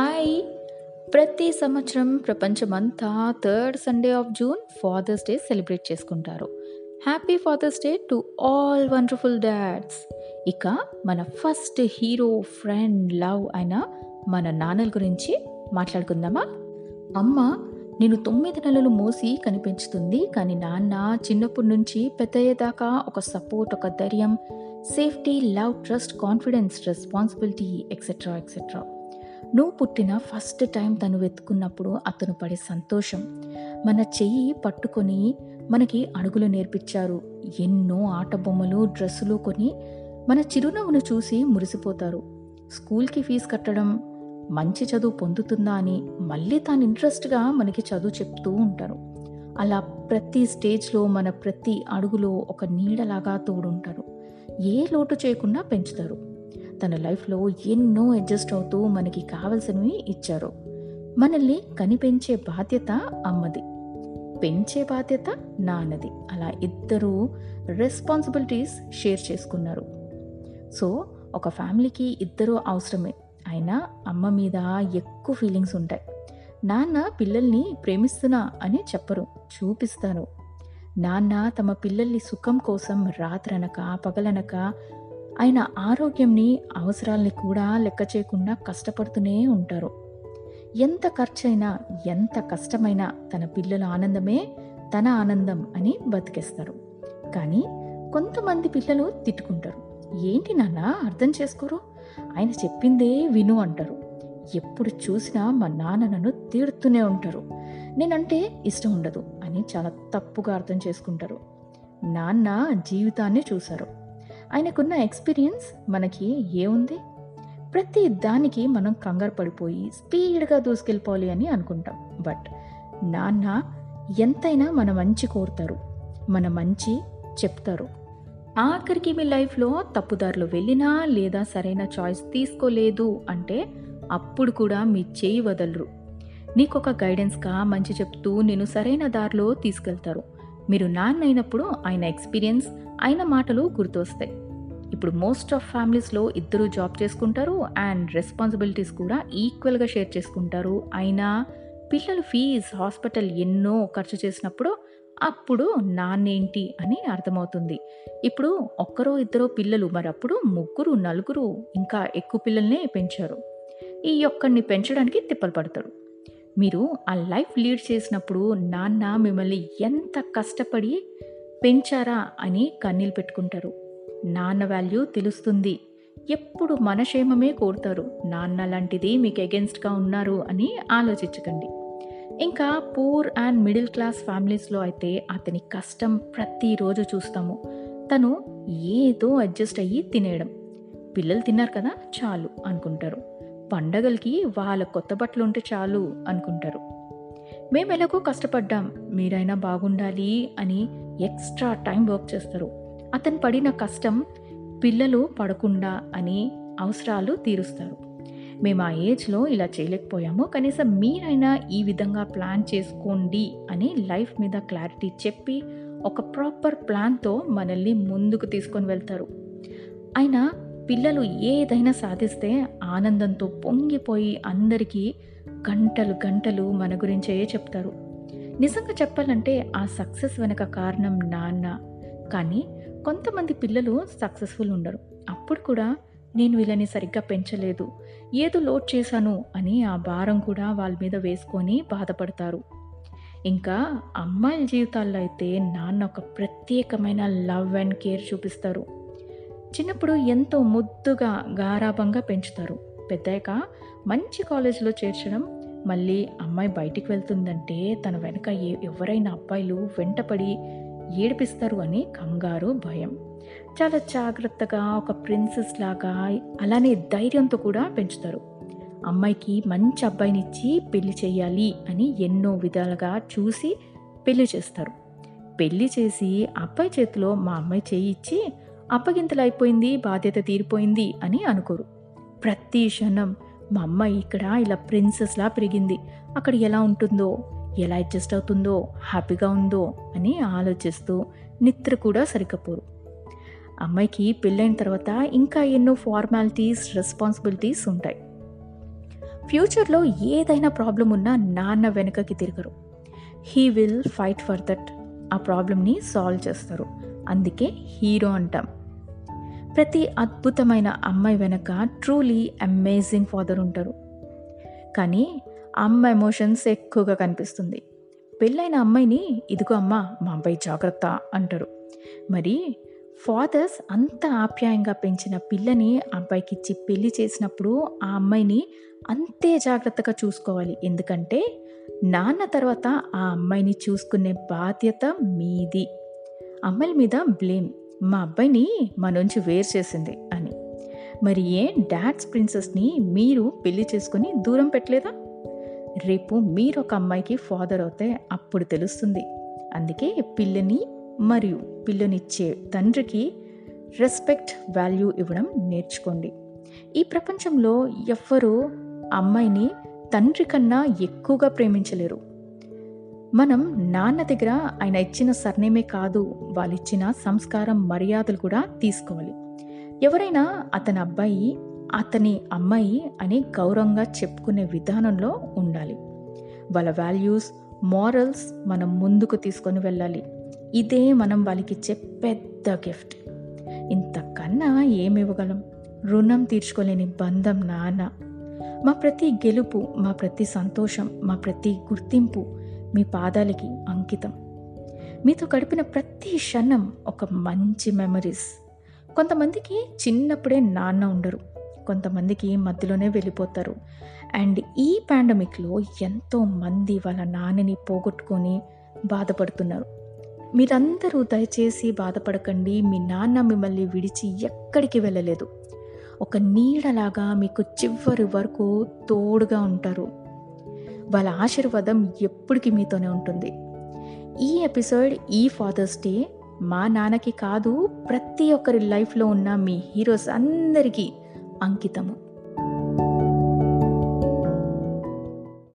Hi. 0.00 0.42
ప్రతి 1.14 1.52
సంవత్సరం 1.52 2.16
ప్రపంచమంతా 2.16 3.34
third 3.44 3.76
Sunday 3.76 4.12
of 4.12 4.28
June 4.40 4.58
Father's 4.82 5.22
Day 5.22 5.36
celebrate 5.36 5.92
చేసుకుంటారు. 5.92 6.48
Happy 7.06 7.36
Father's 7.36 7.78
Day 7.78 8.00
to 8.10 8.24
all 8.40 8.88
wonderful 8.88 9.40
dads. 9.40 10.14
ఇక 10.48 10.78
మన 11.06 11.22
ఫస్ట్ 11.22 11.80
హీరో 11.80 12.40
ఫ్రెండ్ 12.40 13.12
లవ్ 13.12 13.48
అయిన 13.54 13.82
మన 14.28 14.50
నాన్నల 14.50 14.88
గురించి 14.88 15.44
మాట్లాడుకుందామా? 15.72 16.40
అమ్మ 17.16 17.58
నేను 18.00 18.16
తొమ్మిది 18.16 18.60
నెలలు 18.60 18.88
మోసి 18.88 19.38
కనిపించుతుంది 19.46 20.30
కానీ 20.36 20.54
నాన్న 20.54 21.18
చిన్నప్పటి 21.30 21.66
నుంచి 21.66 22.12
పెద్దయ్యేదాకా 22.20 23.04
ఒక 23.06 23.20
సపోర్ట్ 23.20 23.74
ఒక 23.74 23.86
ధైర్యం 23.86 24.38
safety 24.82 25.40
love 25.40 25.84
trust 25.84 26.18
confidence 26.18 26.86
responsibility 26.86 27.84
etcetera 27.92 28.36
etcetera 28.36 28.84
నువ్వు 29.54 29.70
పుట్టిన 29.70 30.18
ఫస్ట్ 30.18 30.72
టైం 30.72 30.94
తను 30.94 31.18
వెతుకున్నప్పుడు 31.18 31.98
అతను 32.06 32.34
పడే 32.34 32.56
సంతోషం. 32.56 33.42
మన 33.86 34.00
చెయ్యి 34.00 34.52
పట్టుకొని 34.52 35.34
మనకి 35.70 36.08
అడుగులు 36.16 36.46
నేర్పించారు. 36.46 37.20
ఎన్నో 37.60 38.06
ఆట 38.06 38.36
బొమ్మలు 38.36 38.84
డ్రెస్సులు 38.84 39.34
కొని 39.34 39.74
మన 40.28 40.40
చిరునవ్వును 40.40 40.98
చూసి 40.98 41.44
మురిసిపోతారు. 41.44 42.22
స్కూల్కి 42.72 43.22
ఫీజు 43.22 43.50
కట్టడం 43.50 44.00
మంచి 44.50 44.84
చదువు 44.84 45.12
పొందుతుందా 45.12 45.72
అని 45.72 46.08
మళ్ళీ 46.20 46.58
తాను 46.58 46.82
ఇంట్రెస్ట్గా 46.82 47.50
మనకి 47.50 47.80
చదువు 47.80 48.10
చెప్తూ 48.10 48.50
ఉంటారు. 48.50 48.94
అలా 49.58 49.80
ప్రతి 49.80 50.46
స్టేజ్లో 50.46 51.06
మన 51.06 51.30
ప్రతి 51.30 51.84
అడుగులో 51.90 52.46
ఒక 52.50 52.64
నీడలాగా 52.64 53.36
తోడుంటారు. 53.36 54.04
ఏ 54.62 54.86
లోటు 54.92 55.16
చేయకుండా 55.26 55.62
పెంచుతారు. 55.62 56.35
తన 56.82 56.96
లైఫ్లో 56.96 57.48
ఎన్నో 57.48 58.14
అడ్జస్ట్ 58.14 58.52
అవుతూ 58.52 58.86
మనకి 58.86 59.20
కావలసినవి 59.20 60.04
ఇచ్చారు. 60.08 60.52
మనల్ని 61.18 61.62
కనిపెంచే 61.80 62.36
బాధ్యత 62.36 62.92
అమ్మది. 63.26 63.58
పెంచే 64.38 64.82
బాధ్యత 64.82 65.24
నాన్నది. 65.60 66.10
అలా 66.32 66.52
ఇద్దరూ 66.62 67.28
రెస్పాన్సిబిలిటీస్ 67.66 68.92
షేర్ 68.92 69.20
చేసుకున్నారు. 69.32 69.84
సో 70.72 71.04
ఒక 71.34 71.48
ఫ్యామిలీకి 71.48 72.18
ఇద్దరూ 72.20 72.60
అవసరమే. 72.66 73.14
అయినా 73.48 73.86
అమ్మ 74.08 74.28
మీద 74.28 74.86
ఎక్కువ 74.94 75.34
ఫీలింగ్స్ 75.34 75.76
ఉంటాయి. 75.76 76.02
నాన్న 76.64 77.04
పిల్లల్ని 77.20 77.76
ప్రేమిస్తున్నా 77.84 78.50
అని 78.62 78.76
చెప్పరు 78.76 79.26
చూపిస్తారు. 79.46 80.26
నాన్న 80.98 81.50
తమ 81.58 81.72
పిల్లల్ని 81.72 82.18
సుఖం 82.18 82.58
కోసం 82.58 83.12
రాత్రనక 83.20 83.98
పగలనక 84.06 84.72
ఆయన 85.40 85.66
ఆరోగ్యంని 85.78 86.60
అవసరాల్ని 86.76 87.30
కూడా 87.30 87.78
లెక్క 87.78 88.16
చేయకుండా 88.16 88.54
కష్టపడుతూనే 88.54 89.46
ఉంటారు. 89.46 89.90
ఎంత 90.76 91.08
ఖర్చైనా 91.08 91.78
ఎంత 92.06 92.40
కష్టమైనా 92.40 93.12
తన 93.34 93.44
పిల్లల 93.44 93.84
ఆనందమే 93.84 94.48
తన 94.98 95.08
ఆనందం 95.08 95.66
అని 95.76 95.98
బతికేస్తారు. 96.06 96.74
కానీ 97.34 97.64
కొంతమంది 98.12 98.68
పిల్లలు 98.68 99.10
తిట్టుకుంటారు. 99.10 100.08
ఏంటి 100.18 100.54
నాన్న 100.54 100.78
అర్థం 100.78 101.32
చేసుకోరు? 101.42 101.80
ఆయన 102.36 102.50
చెప్పిందే 102.50 103.26
విను 103.26 103.58
అంటారు. 103.58 103.96
ఎప్పుడు 104.54 104.90
చూసినా 105.10 105.50
మా 105.50 105.66
నాన్న 105.66 106.06
నన్ను 106.06 106.30
తీడుతూనే 106.30 107.02
ఉంటారు. 107.02 107.42
నేనంటే 107.98 108.62
ఇష్టం 108.66 108.92
ఉండదు 108.92 109.24
అని 109.44 109.64
చాలా 109.76 109.92
తప్పుగా 110.14 110.54
అర్థం 110.54 110.78
చేసుకుంటారు. 110.88 111.40
నాన్న 112.04 112.70
జీవితాన్ని 112.90 113.42
చూశారు. 113.52 113.86
ఆయనకున్న 114.54 114.92
ఎక్స్పీరియన్స్ 114.92 115.90
మనకి 115.90 116.58
ఏముంది 116.58 116.98
ప్రతి 117.72 118.08
దానికి 118.08 118.66
మనం 118.66 118.92
కంగారు 118.92 119.30
పడిపోయి 119.30 119.90
స్పీడ్గా 119.90 120.58
దూసుకెళ్ళిపోవాలి 120.58 121.30
అని 121.30 121.46
అనుకుంటాం. 121.46 122.16
బట్ 122.20 122.50
నాన్న 123.04 123.62
ఎంతైనా 124.18 124.70
మన 124.70 124.92
మంచి 124.92 125.26
కోరుతారు. 125.26 125.76
మన 126.30 126.48
మంచి 126.48 127.00
చెప్తారు. 127.44 127.88
ఆఖరికి 128.58 129.12
మీ 129.12 129.24
లైఫ్లో 129.24 129.82
తప్పుదారిలో 129.96 130.46
వెళ్ళినా 130.46 131.04
లేదా 131.04 131.42
సరైన 131.42 131.86
చాయిస్ 131.98 132.20
తీసుకోలేదు 132.32 133.20
అంటే 133.30 133.68
అప్పుడు 134.12 134.50
కూడా 134.50 134.84
మీ 134.84 135.00
చేయి 135.00 135.40
వదలరు. 135.40 135.86
నీకొక 136.56 136.88
గైడెన్స్గా 136.88 137.64
మంచి 137.64 137.92
చెప్తూ 137.92 138.42
నేను 138.42 138.64
సరైన 138.64 139.06
దారిలో 139.06 139.54
తీసుకెళ్తారు. 139.54 140.22
మీరు 140.70 140.86
నాన్న 140.86 141.24
అయినప్పుడు 141.24 141.64
ఆయన 141.86 142.04
ఎక్స్పీరియన్స్ 142.04 142.66
ఆయన 143.02 143.22
మాటలు 143.22 143.62
గుర్తొస్తాయి. 143.62 144.30
ఇప్పుడు 144.92 145.10
మోస్ట్ 145.10 145.54
ఆఫ్ 145.54 145.70
ఫ్యామిలీస్లో 145.70 146.30
ఇద్దరు 146.30 146.66
జాబ్ 146.66 147.02
చేసుకుంటారు 147.02 147.64
అండ్ 147.78 148.14
రెస్పాన్సిబిలిటీస్ 148.14 148.90
కూడా 148.90 149.22
ఈక్వల్గా 149.34 149.86
షేర్ 149.86 150.16
చేసుకుంటారు. 150.16 150.90
అయినా 150.94 151.46
పిల్లలు 151.92 152.20
ఫీజ్ 152.20 152.76
హాస్పిటల్ 152.76 153.30
ఎన్నో 153.30 153.88
ఖర్చు 153.96 154.26
చేసినప్పుడు 154.26 154.76
అప్పుడు 155.22 155.74
నాన్నేంటి 155.82 156.76
అని 156.80 156.96
అర్థమవుతుంది. 157.10 157.78
ఇప్పుడు 158.24 158.68
ఒక్కరో 158.80 159.18
ఇద్దరో 159.18 159.46
పిల్లలు 159.46 159.90
మరి 159.92 160.08
అప్పుడు 160.08 160.40
ముగ్గురు 160.46 160.90
నలుగురు 160.90 161.56
ఇంకా 161.76 162.08
ఎక్కువ 162.16 162.40
పిల్లల్నే 162.46 162.86
పెంచారు. 162.94 163.38
ఈ 164.04 164.24
ఒక్కడిని 164.24 164.60
పెంచడానికి 164.60 165.20
తిప్పలు 165.20 165.50
పడతాడు 165.50 166.05
మీరు 166.58 166.92
ఆ 167.08 167.14
లైఫ్ 167.14 167.58
లీడ్ 167.58 167.92
చేసినప్పుడు 167.92 168.52
నాన్న 168.52 169.16
మిమ్మల్ని 169.16 169.68
ఎంత 169.80 170.20
కష్టపడి 170.36 171.02
పెంచారా 171.64 172.28
అని 172.40 172.72
కన్నీళ్ళు 172.82 173.14
పెట్టుకుంటారు. 173.14 173.72
నాన్న 174.24 174.64
వాల్యూ 174.64 175.04
తెలుస్తుంది. 175.04 175.80
ఎప్పుడు 176.30 176.76
మనక్షేమమే 176.80 177.52
కోరుతారు. 177.52 178.22
నాన్న 178.26 178.64
లాంటిది 178.64 179.16
మీకు 179.16 179.40
ఎగెన్స్ట్గా 179.40 179.92
ఉన్నారు 179.92 180.44
అని 180.48 180.78
ఆలోచించకండి. 180.92 181.66
ఇంకా 182.44 182.82
పూర్ 182.98 183.28
అండ్ 183.38 183.60
మిడిల్ 183.60 183.88
క్లాస్ 183.88 184.16
ఫ్యామిలీస్లో 184.16 184.80
అయితే 184.80 185.26
అతని 185.30 185.58
కష్టం 185.58 186.16
ప్రతిరోజు 186.16 187.00
చూస్తాము. 187.00 187.62
తను 188.14 188.44
ఏదో 188.68 189.34
అడ్జస్ట్ 189.34 189.80
అయ్యి 189.80 190.02
తినేయడం. 190.02 190.50
పిల్లలు 191.16 191.40
తిన్నారు 191.40 191.78
కదా 191.78 191.90
చాలు 191.90 192.48
అనుకుంటారు. 192.66 193.35
పండగలకి 193.72 194.44
వాళ్ళ 194.58 194.84
కొత్త 194.84 195.14
బట్టలు 195.14 195.44
ఉంటే 195.44 195.62
చాలు 195.72 196.24
అనుకుంటారు. 196.28 196.78
మేము 197.72 197.92
ఎలాగో 197.92 198.18
కష్టపడ్డాం 198.18 198.92
మీరైనా 199.10 199.54
బాగుండాలి 199.54 200.50
అని 200.58 200.88
ఎక్స్ట్రా 201.24 201.74
టైం 201.74 202.06
వర్క్ 202.06 202.34
చేస్తారు. 202.34 202.70
అతను 203.14 203.38
పడిన 203.38 203.70
కష్టం 203.70 204.24
పిల్లలు 204.84 205.28
పడకుండా 205.40 206.00
అని 206.14 206.52
అవసరాలు 206.80 207.36
తీరుస్తారు. 207.36 207.96
మేము 208.62 208.82
ఆ 208.82 208.90
ఏజ్లో 208.90 209.46
ఇలా 209.46 209.64
చేయలేకపోయాము 209.64 210.44
కనీసం 210.44 210.98
మీరైనా 210.98 211.58
ఈ 211.72 211.82
విధంగా 211.82 212.24
ప్లాన్ 212.24 212.74
చేసుకోండి 212.74 213.52
అని 213.70 213.94
లైఫ్ 213.98 214.40
మీద 214.40 214.58
క్లారిటీ 214.58 215.12
చెప్పి 215.26 215.62
ఒక 216.04 216.20
ప్రాపర్ 216.20 216.74
ప్లాన్తో 216.74 217.42
మనల్ని 217.48 217.92
ముందుకు 217.92 218.46
తీసుకొని 218.46 218.86
వెళ్తారు. 218.86 219.26
అయినా 220.16 220.50
పిల్లలు 220.90 221.22
ఏదైనా 221.22 221.92
సాధిస్తే 221.92 222.66
ఆనందంతో 222.84 223.46
పొంగిపోయి 223.46 224.42
అందరికీ 224.46 225.14
గంటలు 225.50 226.14
గంటలు 226.26 226.72
మన 226.72 226.96
గురించే 226.96 227.42
చెప్తారు. 227.42 227.92
నిజంగా 228.60 228.94
చెప్పాలంటే 229.02 229.72
ఆ 229.76 229.86
సక్సెస్ 229.86 230.40
వెనక 230.40 230.64
కారణం 230.64 231.18
నాన్న. 231.18 231.80
కానీ 232.32 232.64
కొంతమంది 233.04 233.54
పిల్లలు 233.54 234.06
సక్సెస్ఫుల్ 234.20 234.70
ఉండరు. 234.70 234.98
అప్పుడు 235.30 235.60
కూడా 235.60 235.96
నేను 236.36 236.56
వీళ్ళని 236.56 236.86
సరిగ్గా 236.86 237.20
పెంచలేదు. 237.20 237.92
ఏదో 238.34 238.60
లోడ్ 238.60 238.96
చేశాను 238.96 239.44
అని 239.56 239.84
ఆ 239.84 239.96
భారం 239.96 240.38
కూడా 240.38 240.72
వాళ్ళ 240.72 240.96
మీద 241.02 241.16
వేసుకొని 241.16 241.82
బాధపడతారు. 241.92 242.62
ఇంకా 243.46 244.02
అమ్మాయిల 244.16 244.66
జీవితాల్లో 244.66 245.18
అయితే 245.18 245.58
నాన్న 245.58 246.04
ఒక 246.04 246.20
ప్రత్యేకమైన 246.20 247.26
లవ్ 247.26 247.76
అండ్ 247.76 247.94
కేర్ 247.94 248.22
చూపిస్తారు. 248.34 249.05
చిన్నప్పుడు 249.80 250.12
ఎంతో 250.12 250.62
ముద్దుగా 250.62 251.56
గారాభంగా 251.60 252.20
పెంచుతారు. 252.20 252.78
పెద్దయ్యాక 253.10 253.62
మంచి 254.06 254.44
కాలేజీలో 254.50 254.90
చేర్చడం 254.90 255.62
మళ్ళీ 255.86 256.28
అమ్మాయి 256.42 256.68
బయటికి 256.68 257.12
వెళ్తుందంటే 257.12 258.02
తన 258.08 258.16
వెనక 258.16 258.48
ఏ 258.48 258.74
ఎవరైనా 258.84 259.30
అబ్బాయిలు 259.30 259.74
వెంటపడి 259.74 260.58
ఏడిపిస్తారు 261.22 261.76
అని 261.76 262.06
కంగారు 262.16 262.80
భయం. 262.84 263.18
చాలా 263.82 263.98
జాగ్రత్తగా 263.98 264.96
ఒక 264.96 265.10
ప్రిన్సెస్ 265.10 265.80
లాగా 265.80 266.38
అలానే 266.60 266.94
ధైర్యంతో 266.94 267.56
కూడా 267.56 267.88
పెంచుతారు. 267.98 268.40
అమ్మాయికి 269.06 269.62
మంచి 269.66 270.06
అబ్బాయిని 270.06 270.38
ఇచ్చి 270.38 270.80
పెళ్ళి 270.94 271.14
చేయాలి 271.24 271.74
అని 271.88 272.22
ఎన్నో 272.22 272.54
విధాలుగా 272.54 273.20
చూసి 273.38 273.78
పెళ్ళి 274.26 274.48
చేస్తారు. 274.56 274.92
పెళ్ళి 275.56 275.90
చేసి 275.98 276.48
అబ్బాయి 276.58 276.90
చేతిలో 277.00 277.34
మా 277.34 277.52
అమ్మాయి 277.52 277.82
చేయి 277.94 278.10
ఇచ్చి 278.10 278.52
అప్పగింతలైపోయింది 278.92 279.96
బాధ్యత 279.96 280.34
తీరిపోయింది 280.38 281.14
అని 281.22 281.44
అనుకోరు. 281.44 281.84
ప్రతి 282.44 282.88
క్షణం 282.88 283.36
మా 283.72 283.82
అమ్మాయి 283.82 284.18
ఇక్కడ 284.18 284.42
ఇలా 284.42 284.76
ప్రిన్సెస్లా 284.76 285.48
పెరిగింది. 285.48 285.98
అక్కడ 286.36 286.54
ఎలా 286.54 286.80
ఉంటుందో 286.80 287.38
ఎలా 287.78 287.96
అడ్జస్ట్ 287.96 288.34
అవుతుందో 288.34 288.88
హ్యాపీగా 289.00 289.48
ఉందో 289.50 289.94
అని 290.16 290.40
ఆలోచిస్తూ 290.40 291.26
నిద్ర 291.62 291.94
కూడా 291.94 292.24
సరికపోరు 292.24 292.82
అమ్మాయికి 293.80 294.32
పెళ్ళైన 294.32 294.74
తర్వాత 294.74 295.08
ఇంకా 295.32 295.62
ఎన్నో 295.62 295.94
ఫార్మాలిటీస్ 295.94 296.96
రెస్పాన్సిబిలిటీస్ 296.96 297.88
ఉంటాయి. 297.88 298.16
ఫ్యూచర్లో 299.46 300.04
ఏదైనా 300.04 300.68
ప్రాబ్లం 300.68 301.10
ఉన్నా 301.10 301.36
నాన్న 301.36 301.88
వెనుకకి 301.88 302.34
తిరగరు. 302.34 302.70
He 303.44 303.68
will 303.68 304.02
fight 304.02 304.40
for 304.40 304.60
that 304.60 304.86
ఆ 305.34 305.36
ప్రాబ్లమ్ని 305.36 306.00
సాల్వ్ 306.00 306.48
చేస్తారు. 306.48 306.86
అందుకే 307.28 307.72
హీరో 307.72 308.28
అంటాం. 308.28 308.66
ప్రతి 309.76 310.06
అద్భుతమైన 310.18 310.88
అమ్మాయి 311.04 311.36
వెనక 311.36 311.88
ట్రూలీ 312.02 312.52
అమేజింగ్ 312.62 313.26
ఫాదర్ 313.26 313.60
ఉంటారు. 313.60 313.94
కానీ 314.96 315.42
అమ్మ 315.78 316.06
ఎమోషన్స్ 316.06 316.68
ఎక్కువగా 316.68 317.14
కనిపిస్తుంది. 317.14 317.82
పెళ్ళైన 318.42 318.74
అమ్మాయిని 318.74 319.42
ఇదిగో 319.50 319.76
అమ్మ 319.76 320.10
మా 320.22 320.32
అబ్బాయి 320.32 320.58
జాగ్రత్త 320.64 321.18
అంటారు. 321.34 321.66
మరి 322.30 322.76
ఫాదర్స్ 323.26 323.84
అంత 323.90 324.26
ఆప్యాయంగా 324.26 324.92
పెంచిన 324.92 325.36
పిల్లని 325.36 326.00
అబ్బాయికి 326.14 326.54
ఇచ్చి 326.54 326.86
పెళ్ళి 326.88 327.12
చేసినప్పుడు 327.20 327.98
ఆ 328.02 328.06
అమ్మాయిని 328.06 328.68
అంతే 329.10 329.58
జాగ్రత్తగా 329.58 330.14
చూసుకోవాలి. 330.24 330.76
ఎందుకంటే 330.84 331.62
నాన్న 332.04 332.44
తర్వాత 332.44 332.86
ఆ 333.14 333.20
అమ్మాయిని 333.20 333.74
చూసుకునే 333.90 334.32
బాధ్యత 334.32 335.14
మీది. 335.22 335.88
అమ్మాయిల 336.64 336.96
మీద 336.96 337.22
బ్లేమ్ 337.28 337.68
మా 338.02 338.18
అబ్బాయిని 338.18 338.90
మా 338.98 339.10
నుంచి 339.10 339.40
వేరు 339.40 339.78
చేసింది 339.78 340.18
అని. 340.32 340.50
మరి 341.24 341.50
ఏ 341.50 341.66
డాడ్స్ 341.78 342.32
ప్రిన్సెస్ని 342.32 342.98
మీరు 343.00 343.52
పెళ్ళి 343.64 343.86
చేసుకుని 343.94 344.32
దూరం 344.36 344.68
పెట్టలేదా? 344.68 345.12
రేపు 346.06 346.34
మీరు 346.34 346.80
ఒక 346.80 346.94
అమ్మాయికి 346.94 347.36
ఫాదర్ 347.36 347.80
అవుతే 347.80 348.20
అప్పుడు 348.32 348.64
తెలుస్తుంది. 348.64 349.20
అందుకే 349.74 350.20
పిల్లని 350.38 350.86
మరియు 351.20 351.84
పిల్లనిచ్చే 351.88 352.56
తండ్రికి 352.74 353.32
రెస్పెక్ట్ 354.00 354.78
వాల్యూ 354.78 355.12
ఇవ్వడం 355.18 355.46
నేర్చుకోండి. 355.58 356.32
ఈ 356.96 357.02
ప్రపంచంలో 357.02 357.88
ఎవ్వరూ 357.88 358.62
అమ్మాయిని 359.12 359.70
తండ్రి 360.14 360.44
కన్నా 360.44 360.86
ఎక్కువగా 361.00 361.48
ప్రేమించలేరు. 361.48 362.35
మనం 363.36 363.92
నాన్న 363.92 364.22
దగ్గర 364.22 364.50
ఆయన 364.82 364.96
ఇచ్చిన 364.96 365.32
సర్నేమే 365.32 365.82
కాదు 365.82 366.50
వాళ్ళు 366.52 366.74
ఇచ్చిన 366.74 367.10
సంస్కారం 367.10 367.88
మర్యాదలు 367.88 368.36
కూడా 368.36 368.64
తీసుకోవాలి. 368.80 369.32
ఎవరైనా 370.04 370.66
అతని 370.74 370.98
అబ్బాయి 370.98 371.58
అతని 371.94 372.40
అమ్మాయి 372.52 373.10
అని 373.22 373.44
గౌరవంగా 373.60 374.02
చెప్పుకునే 374.02 374.64
విధానంలో 374.64 375.40
ఉండాలి. 375.58 375.94
వాళ్ళ 376.72 376.90
వాల్యూస్ 376.90 377.44
మారల్స్ 377.84 378.68
మనం 378.68 379.00
ముందుకు 379.00 379.36
తీసుకొని 379.36 379.78
వెళ్ళాలి. 379.78 380.22
ఇదే 380.74 381.12
మనం 381.12 381.44
వాళ్ళకి 381.44 381.74
ఇచ్చే 381.74 381.94
పెద్ద 381.94 382.70
గిఫ్ట్. 382.70 383.28
ఇంతకన్నా 383.70 384.82
ఏమివ్వగలం? 384.82 385.62
రుణం 386.04 386.44
తీర్చుకోలేని 386.44 387.06
బంధం 387.06 387.60
నాన్న. 387.60 388.10
మా 388.84 388.92
ప్రతి 388.92 389.32
గెలుపు 389.32 389.88
మా 389.96 390.12
ప్రతి 390.12 390.44
సంతోషం 390.44 391.10
మా 391.22 391.34
ప్రతి 391.34 391.70
గుర్తింపు 391.70 392.55
మీ 392.96 393.04
పాదాలకి 393.04 393.66
అంకితం. 393.88 394.32
మీతో 395.26 395.46
గడిపిన 395.56 395.80
ప్రతి 395.80 396.36
క్షణం 396.36 396.92
ఒక 397.06 397.32
మంచి 397.32 397.90
మెమరీస్ 397.90 398.66
కొంతమందికి 399.14 399.88
చిన్నప్పుడే 400.08 400.60
నాన్న 400.60 401.04
ఉండరు. 401.04 401.38
కొంతమందికి 401.86 402.56
మధ్యలోనే 402.56 403.08
వెళ్ళిపోతారు. 403.08 403.74
అండ్ 404.34 404.60
ఈ 404.78 405.00
పాండమిక్లో 405.10 405.80
ఎంతో 406.02 406.44
మంది 406.44 406.98
వాళ్ళ 406.98 407.24
నాన్నని 407.24 407.76
పోగొట్టుకొని 407.90 408.62
బాధపడుతున్నారు. 409.06 409.84
మీరందరూ 410.54 411.22
దయచేసి 411.22 411.90
బాధపడకండి. 411.90 412.80
మీ 412.80 412.98
నాన్న 412.98 413.40
మిమ్మల్ని 413.40 413.86
విడిచి 413.86 414.44
ఎక్కడికి 414.44 415.00
వెళ్ళలేదు. 415.00 415.48
ఒక 416.20 416.36
నీడలాగా 416.36 417.34
మీకు 417.34 417.62
చివరి 417.62 418.24
వరకు 418.24 418.86
తోడుగా 419.08 419.60
ఉంటారు. 419.60 420.25
వాళ్ళ 421.14 421.28
ఆశీర్వాదం 421.28 422.12
ఎప్పటికీ 422.22 422.70
మీతోనే 422.70 423.08
ఉంటుంది. 423.08 423.52
ఈ 424.44 424.62
ఎపిసోడ్ 424.62 425.14
ఈ 425.30 425.48
ఫాదర్స్ 425.48 425.98
డే 425.98 426.26
మా 426.62 426.86
నాన్నకి 426.86 427.30
కాదు 427.30 427.88
ప్రతి 428.08 428.52
ఒక్కరి 428.52 428.80
లైఫ్లో 428.80 429.26
ఉన్న 429.26 429.54
మీ 429.54 429.82
హీరోస్ 429.96 430.28
అందరికీ 430.28 431.12
అంకితము. 431.62 432.25